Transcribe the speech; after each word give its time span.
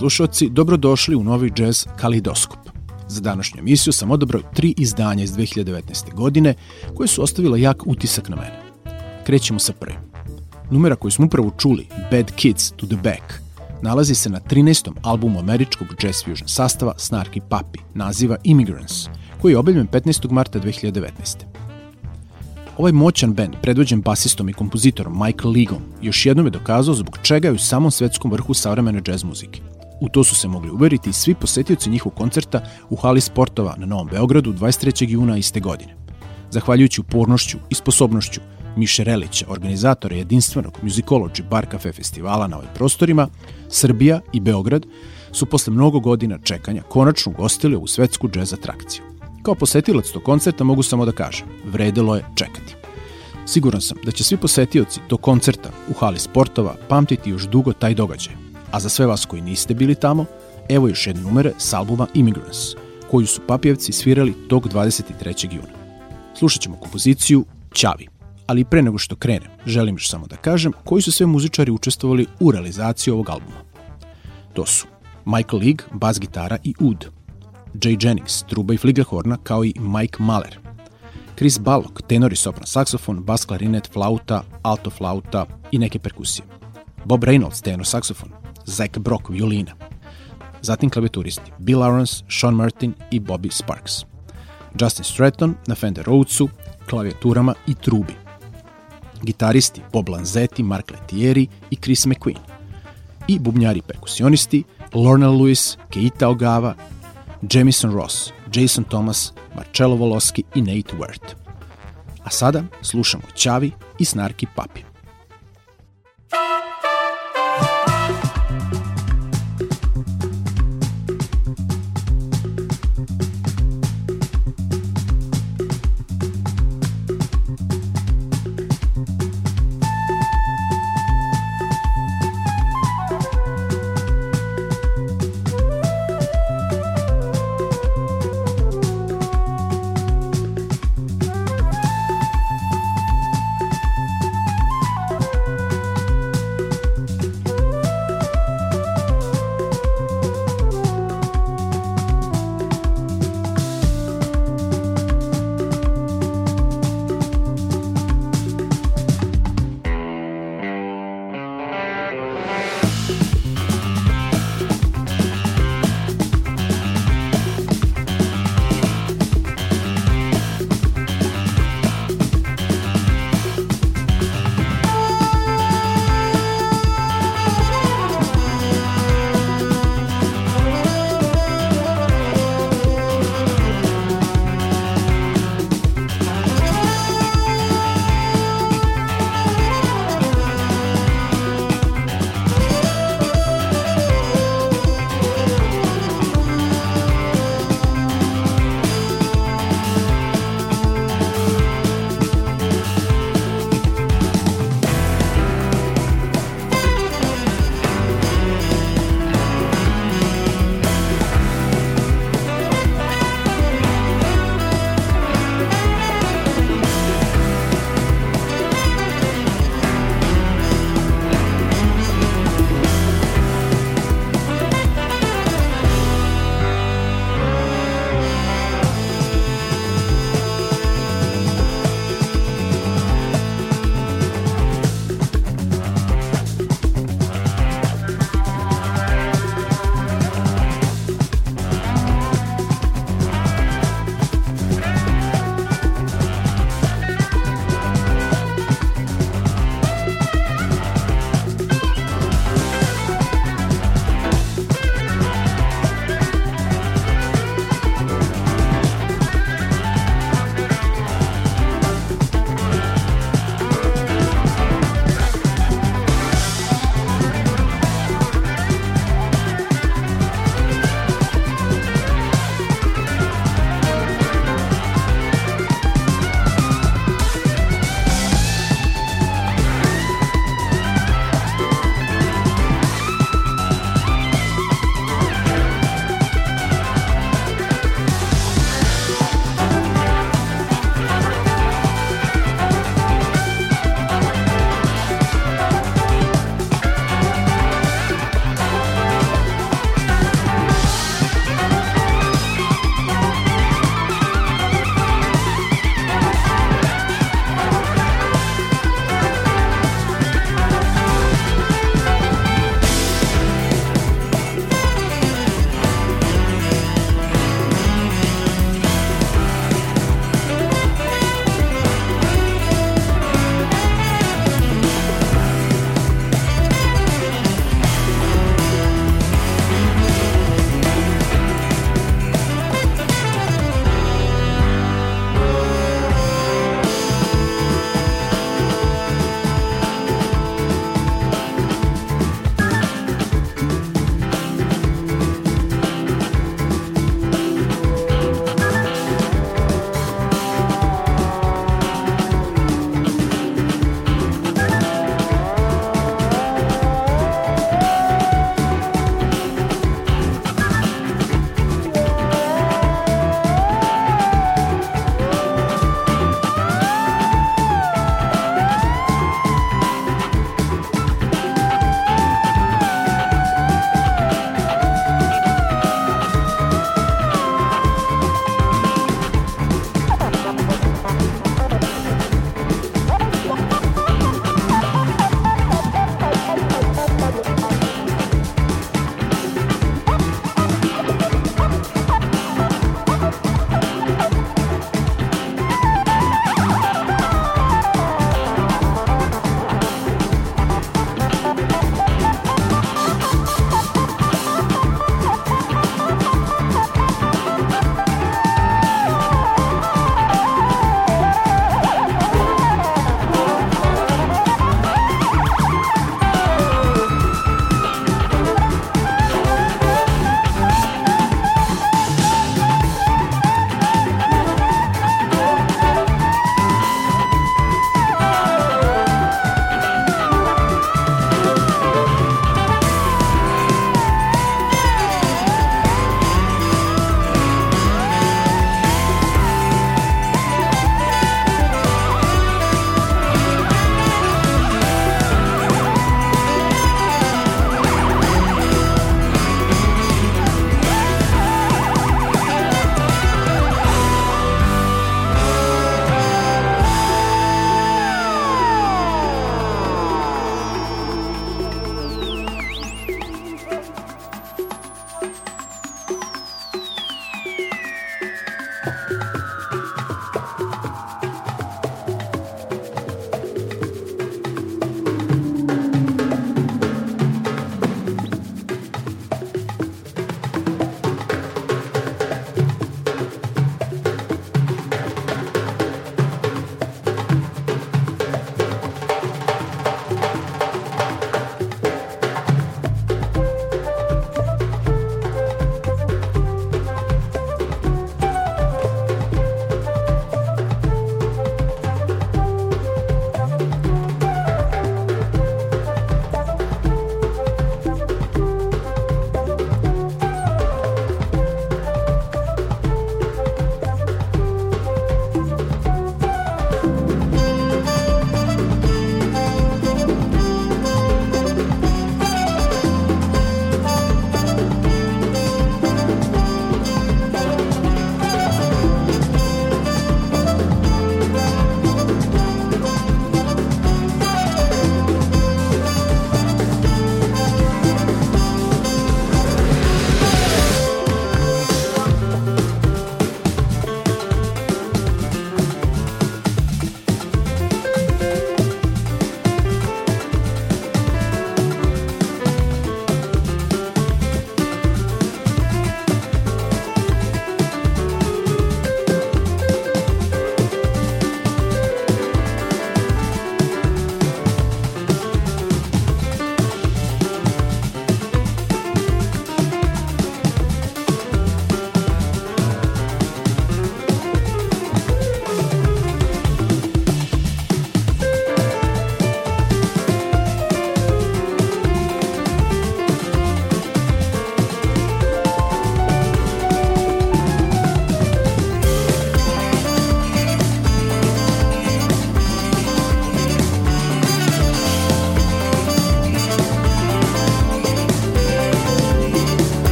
slušalci, 0.00 0.48
dobrodošli 0.48 1.14
u 1.16 1.24
novi 1.24 1.52
jazz 1.56 1.84
Kalidoskop. 1.96 2.58
Za 3.08 3.20
današnju 3.20 3.58
emisiju 3.58 3.92
sam 3.92 4.10
odabrao 4.10 4.42
tri 4.54 4.74
izdanja 4.76 5.24
iz 5.24 5.32
2019. 5.32 6.14
godine 6.14 6.54
koje 6.94 7.08
su 7.08 7.22
ostavila 7.22 7.58
jak 7.58 7.86
utisak 7.86 8.28
na 8.28 8.36
mene. 8.36 8.62
Krećemo 9.26 9.58
sa 9.58 9.72
prvim. 9.72 9.98
Numera 10.70 10.96
koju 10.96 11.10
smo 11.10 11.26
upravo 11.26 11.50
čuli, 11.58 11.86
Bad 12.10 12.32
Kids 12.36 12.70
to 12.70 12.86
the 12.86 12.96
Back, 12.96 13.40
nalazi 13.82 14.14
se 14.14 14.30
na 14.30 14.40
13. 14.40 14.90
albumu 15.02 15.38
američkog 15.38 15.88
jazz 16.02 16.24
fusion 16.24 16.48
sastava 16.48 16.94
Snarky 16.96 17.40
Puppy, 17.50 17.80
naziva 17.94 18.36
Immigrants, 18.44 19.08
koji 19.40 19.52
je 19.52 19.58
objavljen 19.58 19.88
15. 19.88 20.30
marta 20.30 20.60
2019. 20.60 21.10
Ovaj 22.78 22.92
moćan 22.92 23.32
band, 23.32 23.54
predvođen 23.62 24.00
basistom 24.00 24.48
i 24.48 24.52
kompozitorom 24.52 25.12
Michael 25.24 25.52
Leagom, 25.52 25.82
još 26.02 26.26
jednom 26.26 26.46
je 26.46 26.50
dokazao 26.50 26.94
zbog 26.94 27.18
čega 27.22 27.48
je 27.48 27.54
u 27.54 27.58
samom 27.58 27.90
svetskom 27.90 28.30
vrhu 28.30 28.54
savremene 28.54 29.02
jazz 29.06 29.24
muzike. 29.24 29.69
U 30.00 30.08
to 30.08 30.24
su 30.24 30.34
se 30.34 30.48
mogli 30.48 30.70
uveriti 30.70 31.12
svi 31.12 31.34
posetioci 31.34 31.90
njihovog 31.90 32.14
koncerta 32.14 32.60
u 32.90 32.96
hali 32.96 33.20
sportova 33.20 33.74
na 33.78 33.86
Novom 33.86 34.08
Beogradu 34.10 34.52
23. 34.52 35.08
juna 35.08 35.36
iste 35.36 35.60
godine. 35.60 35.96
Zahvaljujući 36.50 37.00
upornošću 37.00 37.58
i 37.70 37.74
sposobnošću 37.74 38.40
Miše 38.76 39.04
Relića, 39.04 39.46
organizatora 39.48 40.16
jedinstvenog 40.16 40.78
Musicology 40.82 41.42
Bar 41.50 41.66
Cafe 41.70 41.92
festivala 41.92 42.46
na 42.46 42.56
ovim 42.58 42.70
prostorima, 42.74 43.28
Srbija 43.68 44.20
i 44.32 44.40
Beograd 44.40 44.86
su 45.32 45.46
posle 45.46 45.72
mnogo 45.72 46.00
godina 46.00 46.38
čekanja 46.38 46.82
konačno 46.82 47.32
ugostili 47.32 47.76
ovu 47.76 47.86
svetsku 47.86 48.28
džez 48.28 48.52
atrakciju. 48.52 49.02
Kao 49.42 49.54
posetilac 49.54 50.10
tog 50.10 50.22
koncerta 50.22 50.64
mogu 50.64 50.82
samo 50.82 51.04
da 51.04 51.12
kažem, 51.12 51.46
vredelo 51.64 52.16
je 52.16 52.24
čekati. 52.34 52.74
Siguran 53.46 53.80
sam 53.80 53.98
da 54.04 54.10
će 54.10 54.24
svi 54.24 54.36
posetioci 54.36 55.00
do 55.08 55.16
koncerta 55.16 55.70
u 55.88 55.92
hali 55.92 56.18
sportova 56.18 56.74
pamtiti 56.88 57.30
još 57.30 57.46
dugo 57.48 57.72
taj 57.72 57.94
događaj, 57.94 58.34
A 58.70 58.80
za 58.80 58.88
sve 58.88 59.06
vas 59.06 59.24
koji 59.24 59.42
niste 59.42 59.74
bili 59.74 59.94
tamo, 59.94 60.24
evo 60.68 60.88
još 60.88 61.06
jedne 61.06 61.22
numere 61.22 61.52
s 61.58 61.72
albuma 61.72 62.06
Immigrants, 62.14 62.58
koju 63.10 63.26
su 63.26 63.40
Papijevci 63.46 63.92
svirali 63.92 64.34
tog 64.48 64.68
23. 64.68 65.54
juna. 65.54 65.80
Slušat 66.38 66.62
ćemo 66.62 66.76
kompoziciju 66.76 67.44
Ćavi. 67.74 68.08
Ali 68.46 68.64
pre 68.64 68.82
nego 68.82 68.98
što 68.98 69.16
krenem, 69.16 69.50
želim 69.66 69.94
još 69.94 70.10
samo 70.10 70.26
da 70.26 70.36
kažem 70.36 70.72
koji 70.84 71.02
su 71.02 71.12
sve 71.12 71.26
muzičari 71.26 71.70
učestvovali 71.70 72.26
u 72.40 72.50
realizaciji 72.50 73.12
ovog 73.12 73.30
albuma. 73.30 73.60
To 74.52 74.66
su 74.66 74.86
Michael 75.24 75.62
League, 75.62 75.84
bas 75.92 76.20
gitara 76.20 76.58
i 76.64 76.74
ud, 76.80 77.06
Jay 77.74 78.06
Jennings, 78.06 78.42
truba 78.42 78.74
i 78.74 78.76
fligelhorna, 78.76 79.36
kao 79.42 79.64
i 79.64 79.74
Mike 79.78 80.22
Mahler, 80.22 80.58
Chris 81.36 81.58
Ballock, 81.58 82.02
tenor 82.06 82.32
i 82.32 82.36
sopran 82.36 82.66
saksofon, 82.66 83.22
bas 83.24 83.44
klarinet, 83.44 83.92
flauta, 83.92 84.42
alto 84.62 84.90
flauta 84.90 85.46
i 85.72 85.78
neke 85.78 85.98
perkusije. 85.98 86.46
Bob 87.04 87.24
Reynolds, 87.24 87.62
tenor 87.62 87.86
saksofon, 87.86 88.28
Zach 88.70 88.98
Brock, 88.98 89.30
violina. 89.30 89.72
Zatim 90.62 90.90
klaveturisti 90.90 91.52
Bill 91.58 91.78
Lawrence, 91.78 92.24
Sean 92.28 92.54
Martin 92.54 92.94
i 93.10 93.20
Bobby 93.20 93.50
Sparks. 93.50 94.04
Justin 94.80 95.04
Stratton 95.04 95.54
na 95.66 95.74
Fender 95.74 96.04
Rhodesu, 96.04 96.48
klavijaturama 96.86 97.54
i 97.66 97.74
trubi. 97.74 98.14
Gitaristi 99.22 99.82
Bob 99.92 100.08
Lanzetti, 100.08 100.62
Mark 100.62 100.90
Letieri 100.90 101.48
i 101.70 101.76
Chris 101.76 102.06
McQueen. 102.06 102.38
I 103.28 103.38
bubnjari 103.38 103.82
perkusionisti 103.82 104.64
Lorna 104.94 105.30
Lewis, 105.30 105.78
Keita 105.90 106.28
Ogava, 106.28 106.74
Jamison 107.50 107.92
Ross, 107.92 108.32
Jason 108.52 108.84
Thomas, 108.84 109.32
Marcello 109.56 109.96
Voloski 109.96 110.44
i 110.54 110.60
Nate 110.60 110.96
Wirt. 110.96 111.34
A 112.24 112.30
sada 112.30 112.62
slušamo 112.82 113.22
Ćavi 113.36 113.72
i 113.98 114.04
Snarki 114.04 114.46
Papi. 114.56 114.80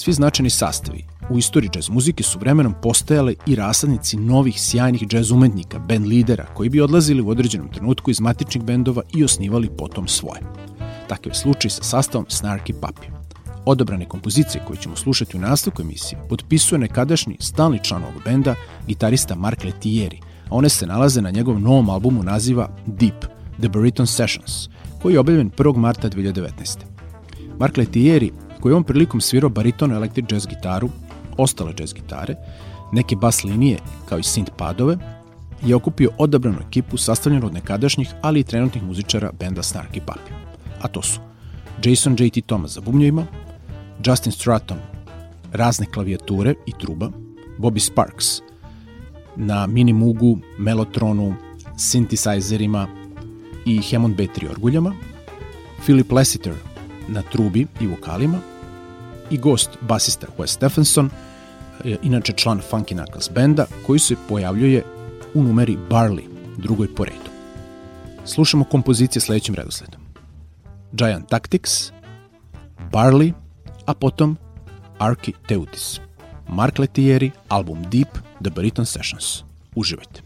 Svi 0.00 0.12
značajni 0.12 0.50
sastavi 0.50 1.04
u 1.30 1.38
istoriji 1.38 1.70
džez 1.70 1.88
muzike 1.88 2.22
su 2.22 2.38
vremenom 2.38 2.74
postajale 2.82 3.34
i 3.46 3.54
rasadnici 3.54 4.16
novih 4.16 4.60
sjajnih 4.60 5.08
džez 5.08 5.30
umetnika, 5.30 5.78
band 5.78 6.06
lidera, 6.06 6.46
koji 6.54 6.68
bi 6.68 6.80
odlazili 6.80 7.22
u 7.22 7.28
određenom 7.28 7.68
trenutku 7.68 8.10
iz 8.10 8.20
matičnih 8.20 8.64
bendova 8.64 9.02
i 9.14 9.24
osnivali 9.24 9.70
potom 9.78 10.08
svoje. 10.08 10.40
Takav 11.08 11.30
je 11.30 11.34
slučaj 11.34 11.70
sa 11.70 11.82
sastavom 11.82 12.26
Snarky 12.26 12.72
Puppy. 12.80 13.10
Odabrane 13.64 14.08
kompozicije 14.08 14.64
koje 14.66 14.76
ćemo 14.76 14.96
slušati 14.96 15.36
u 15.36 15.40
nastavku 15.40 15.82
emisije 15.82 16.18
potpisuje 16.28 16.78
nekadašnji 16.78 17.36
stalni 17.40 17.84
član 17.84 18.02
ovog 18.02 18.22
benda, 18.24 18.54
gitarista 18.86 19.34
Mark 19.34 19.64
Letieri, 19.64 20.20
a 20.48 20.54
one 20.54 20.68
se 20.68 20.86
nalaze 20.86 21.22
na 21.22 21.30
njegovom 21.30 21.62
novom 21.62 21.90
albumu 21.90 22.22
naziva 22.22 22.76
Deep, 22.86 23.24
The 23.58 23.68
Bariton 23.68 24.06
Sessions, 24.06 24.68
koji 25.02 25.12
je 25.12 25.20
objavljen 25.20 25.50
1. 25.50 25.76
marta 25.76 26.10
2019. 26.10 26.48
Mark 27.58 27.76
Letieri, 27.76 28.32
koji 28.60 28.70
je 28.70 28.74
ovom 28.74 28.84
prilikom 28.84 29.20
svirao 29.20 29.50
bariton 29.50 29.92
electric 29.92 30.32
jazz 30.32 30.46
gitaru, 30.46 30.88
ostale 31.36 31.72
jazz 31.78 31.94
gitare, 31.94 32.36
neke 32.92 33.16
bas 33.16 33.44
linije 33.44 33.78
kao 34.08 34.18
i 34.18 34.22
synth 34.22 34.50
padove, 34.56 34.96
je 35.62 35.74
okupio 35.74 36.10
odabranu 36.18 36.58
ekipu 36.68 36.96
sastavljenu 36.96 37.46
od 37.46 37.54
nekadašnjih, 37.54 38.10
ali 38.22 38.40
i 38.40 38.44
trenutnih 38.44 38.82
muzičara 38.82 39.32
benda 39.38 39.62
Snarky 39.62 40.00
Puppy. 40.06 40.32
A 40.82 40.88
to 40.88 41.02
su 41.02 41.20
Jason 41.84 42.16
J.T. 42.18 42.40
Thomas 42.40 42.74
za 42.74 42.80
bubnjevima, 42.80 43.26
Justin 44.06 44.32
Stratton 44.32 44.78
razne 45.52 45.86
klavijature 45.86 46.54
i 46.66 46.72
truba, 46.80 47.10
Bobby 47.58 47.78
Sparks 47.78 48.40
na 49.36 49.66
mini 49.66 49.92
mugu, 49.92 50.38
melotronu, 50.58 51.34
synthesizerima 51.76 52.86
i 53.66 53.82
Hammond 53.82 54.16
B3 54.16 54.50
orguljama, 54.50 54.92
Philip 55.84 56.12
Lessiter 56.12 56.54
na 57.10 57.22
trubi 57.22 57.66
i 57.80 57.86
vokalima 57.86 58.38
i 59.30 59.38
gost 59.38 59.70
basista 59.80 60.26
Wes 60.38 60.46
Stephenson, 60.46 61.10
e, 61.84 61.96
inače 62.02 62.32
član 62.32 62.60
Funky 62.70 62.94
Knuckles 62.94 63.30
benda, 63.30 63.66
koji 63.86 63.98
se 63.98 64.16
pojavljuje 64.28 64.84
u 65.34 65.42
numeri 65.42 65.76
Barley, 65.90 66.24
drugoj 66.56 66.94
po 66.94 67.04
redu. 67.04 67.30
Slušamo 68.24 68.64
kompozicije 68.64 69.22
sledećim 69.22 69.54
redosledom. 69.54 70.00
Giant 70.92 71.28
Tactics, 71.28 71.92
Barley, 72.92 73.32
a 73.86 73.94
potom 73.94 74.36
Arki 74.98 75.32
Teutis. 75.48 76.00
Mark 76.48 76.78
Letieri, 76.78 77.30
album 77.48 77.82
Deep, 77.82 78.08
The 78.42 78.50
Bariton 78.50 78.86
Sessions. 78.86 79.44
Uživajte. 79.74 80.22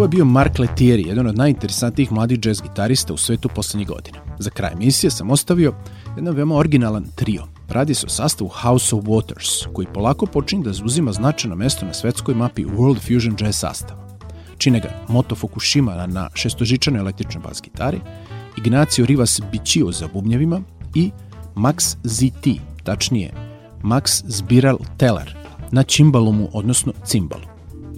Ovo 0.00 0.04
je 0.04 0.08
bio 0.08 0.24
Mark 0.24 0.58
Letieri, 0.58 1.02
jedan 1.08 1.26
od 1.26 1.36
najinteresantijih 1.36 2.12
mladih 2.12 2.38
jazz 2.44 2.60
gitarista 2.62 3.14
u 3.14 3.16
svetu 3.16 3.48
poslednjih 3.54 3.88
godina. 3.88 4.18
Za 4.38 4.50
kraj 4.50 4.72
emisije 4.72 5.10
sam 5.10 5.30
ostavio 5.30 5.74
jedan 6.16 6.34
veoma 6.34 6.54
originalan 6.54 7.04
trio. 7.14 7.44
Radi 7.68 7.94
se 7.94 8.06
o 8.06 8.08
sastavu 8.08 8.50
House 8.62 8.96
of 8.96 9.04
Waters, 9.04 9.72
koji 9.72 9.86
polako 9.94 10.26
počinje 10.26 10.62
da 10.62 10.72
zauzima 10.72 11.12
značajno 11.12 11.56
mesto 11.56 11.86
na 11.86 11.94
svetskoj 11.94 12.34
mapi 12.34 12.64
World 12.64 12.98
Fusion 13.00 13.36
Jazz 13.40 13.56
sastava. 13.56 14.18
Čine 14.58 14.80
ga 14.80 14.88
Moto 15.08 15.34
Fukushima 15.34 16.06
na 16.06 16.28
šestožičanoj 16.34 17.00
električnoj 17.00 17.42
bas 17.42 17.62
gitari, 17.62 18.00
Ignacio 18.56 19.06
Rivas 19.06 19.40
Bicio 19.52 19.92
za 19.92 20.08
bubnjevima 20.12 20.60
i 20.94 21.10
Max 21.54 21.96
ZT, 22.04 22.46
tačnije 22.84 23.32
Max 23.82 24.22
Zbiral 24.26 24.78
Teller, 24.96 25.36
na 25.70 25.82
čimbalumu, 25.82 26.48
odnosno 26.52 26.92
cimbalu. 27.04 27.44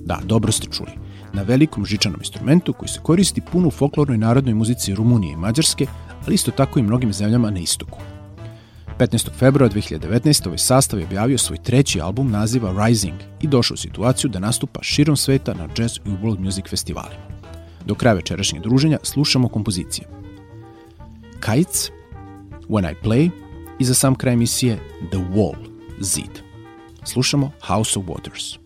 Da, 0.04 0.20
dobro 0.24 0.52
ste 0.52 0.66
čuli. 0.66 1.01
Na 1.32 1.42
velikom 1.42 1.86
žičanom 1.86 2.20
instrumentu 2.20 2.72
koji 2.72 2.88
se 2.88 3.00
koristi 3.02 3.40
puno 3.40 3.68
u 3.68 3.70
folklornoj 3.70 4.18
narodnoj 4.18 4.54
muzici 4.54 4.94
Rumunije 4.94 5.32
i 5.32 5.36
Mađarske, 5.36 5.86
ali 6.26 6.34
isto 6.34 6.50
tako 6.50 6.78
i 6.78 6.82
mnogim 6.82 7.12
zemljama 7.12 7.50
na 7.50 7.58
istoku. 7.58 7.98
15. 8.98 9.30
februara 9.38 9.74
2019. 9.74 10.46
ovaj 10.46 10.58
sastav 10.58 11.00
je 11.00 11.06
objavio 11.06 11.38
svoj 11.38 11.58
treći 11.58 12.00
album 12.00 12.30
naziva 12.30 12.86
Rising 12.86 13.14
i 13.40 13.46
došao 13.46 13.74
u 13.74 13.76
situaciju 13.76 14.30
da 14.30 14.38
nastupa 14.38 14.82
širom 14.82 15.16
sveta 15.16 15.54
na 15.54 15.68
jazz 15.78 15.96
i 15.96 16.08
world 16.08 16.38
music 16.38 16.64
festivalima. 16.70 17.22
Do 17.86 17.94
kraja 17.94 18.14
večerašnjeg 18.14 18.62
druženja 18.62 18.98
slušamo 19.02 19.48
kompozicije. 19.48 20.08
Kites, 21.40 21.90
When 22.68 22.92
I 22.92 22.94
Play 23.04 23.30
i 23.78 23.84
za 23.84 23.94
sam 23.94 24.14
kraj 24.14 24.34
emisije 24.34 24.78
The 25.10 25.18
Wall, 25.18 25.54
Zid. 26.00 26.42
Slušamo 27.04 27.50
House 27.60 27.98
of 27.98 28.06
Waters. 28.06 28.61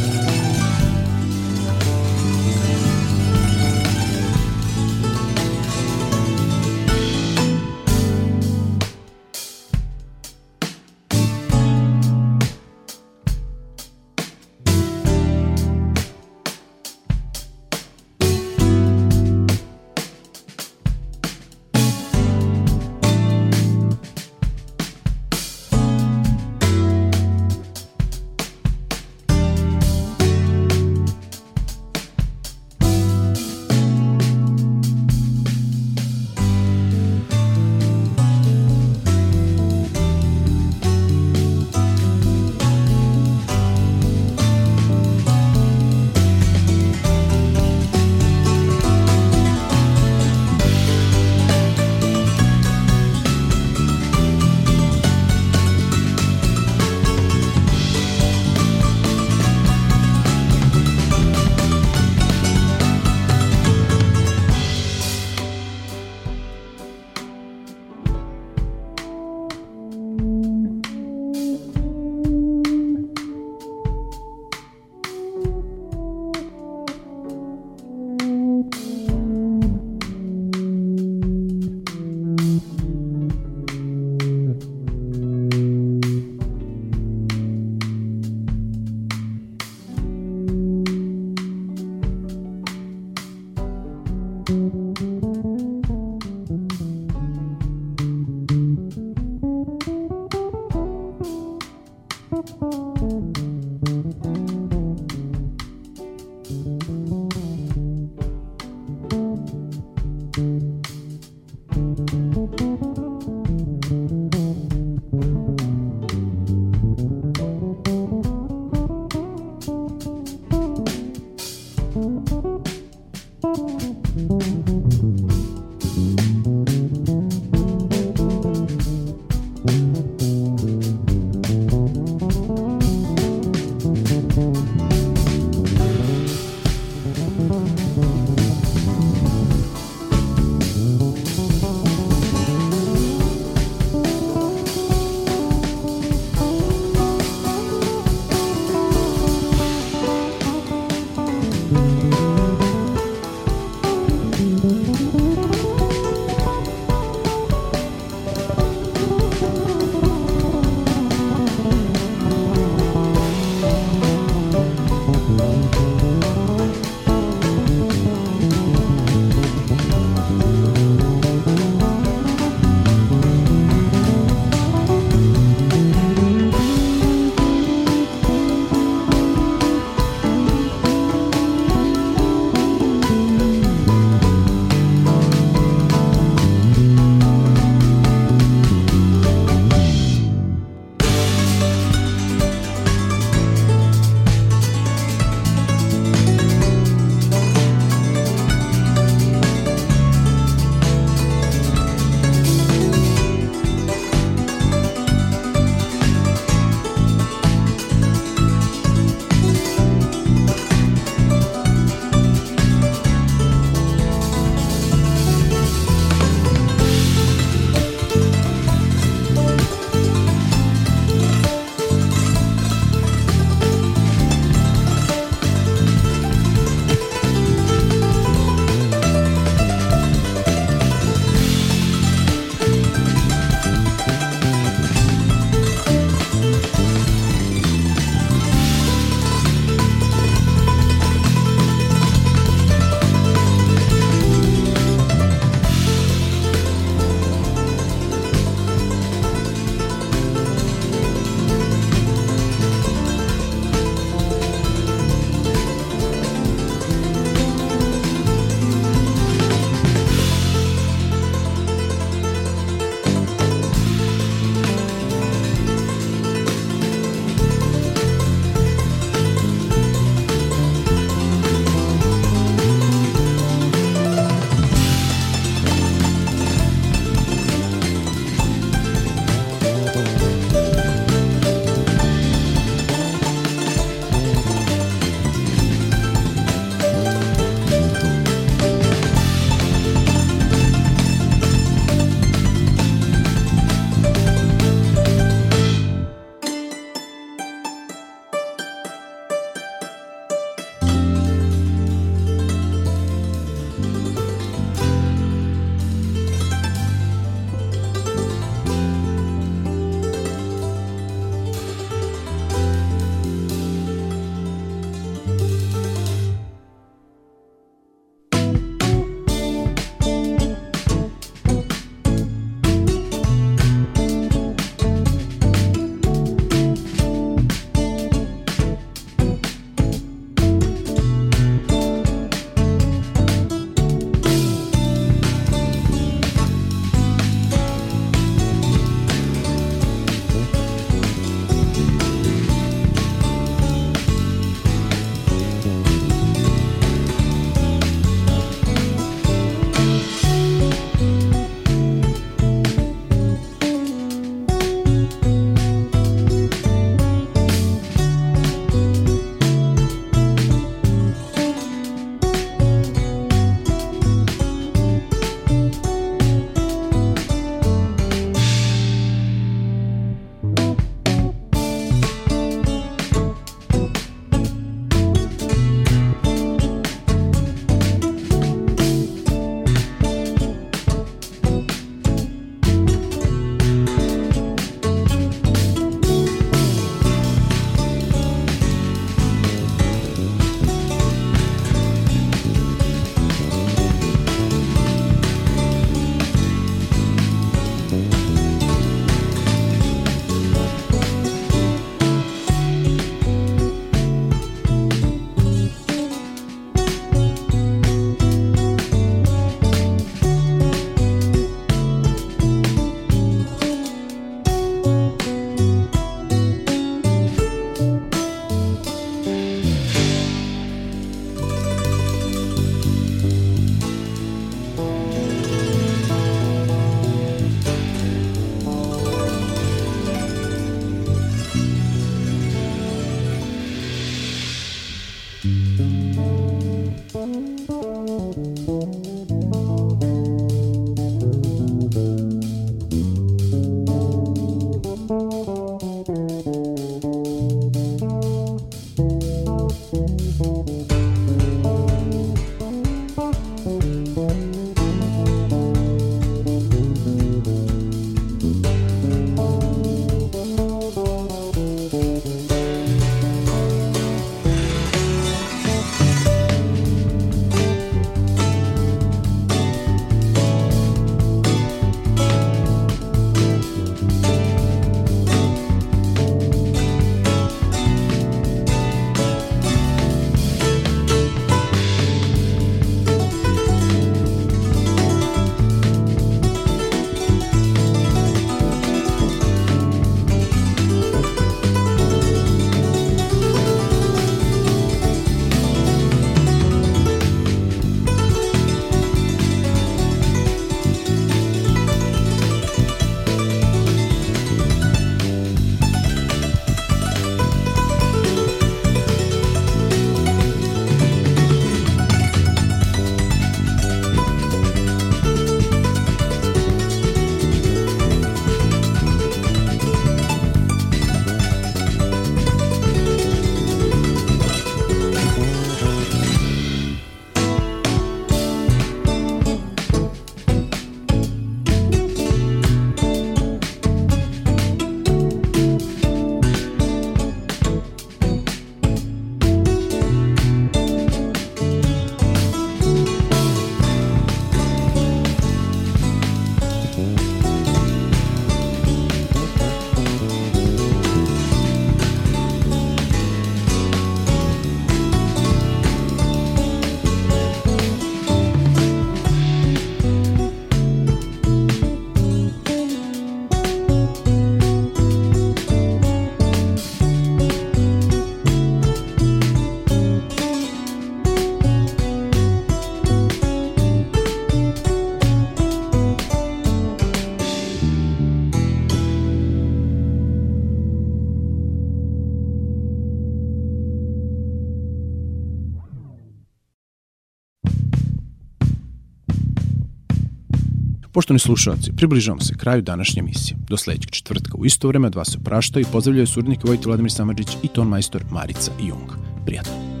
Poštovni 591.13 591.39
slušalci, 591.39 591.91
približavamo 591.97 592.41
se 592.41 592.53
kraju 592.57 592.81
današnje 592.81 593.19
emisije. 593.19 593.57
Do 593.69 593.77
sledećeg 593.77 594.09
četvrtka 594.09 594.57
u 594.57 594.65
isto 594.65 594.87
vreme 594.87 595.07
od 595.07 595.15
vas 595.15 595.31
se 595.31 595.39
prašta 595.43 595.79
i 595.79 595.85
pozdravljaju 595.91 596.27
surdnike 596.27 596.67
Vojte 596.67 596.87
Vladimir 596.87 597.11
Samadžić 597.11 597.47
i 597.63 597.67
ton 597.67 597.87
majstor 597.87 598.23
Marica 598.31 598.71
Jung. 598.79 599.11
Prijatno. 599.45 600.00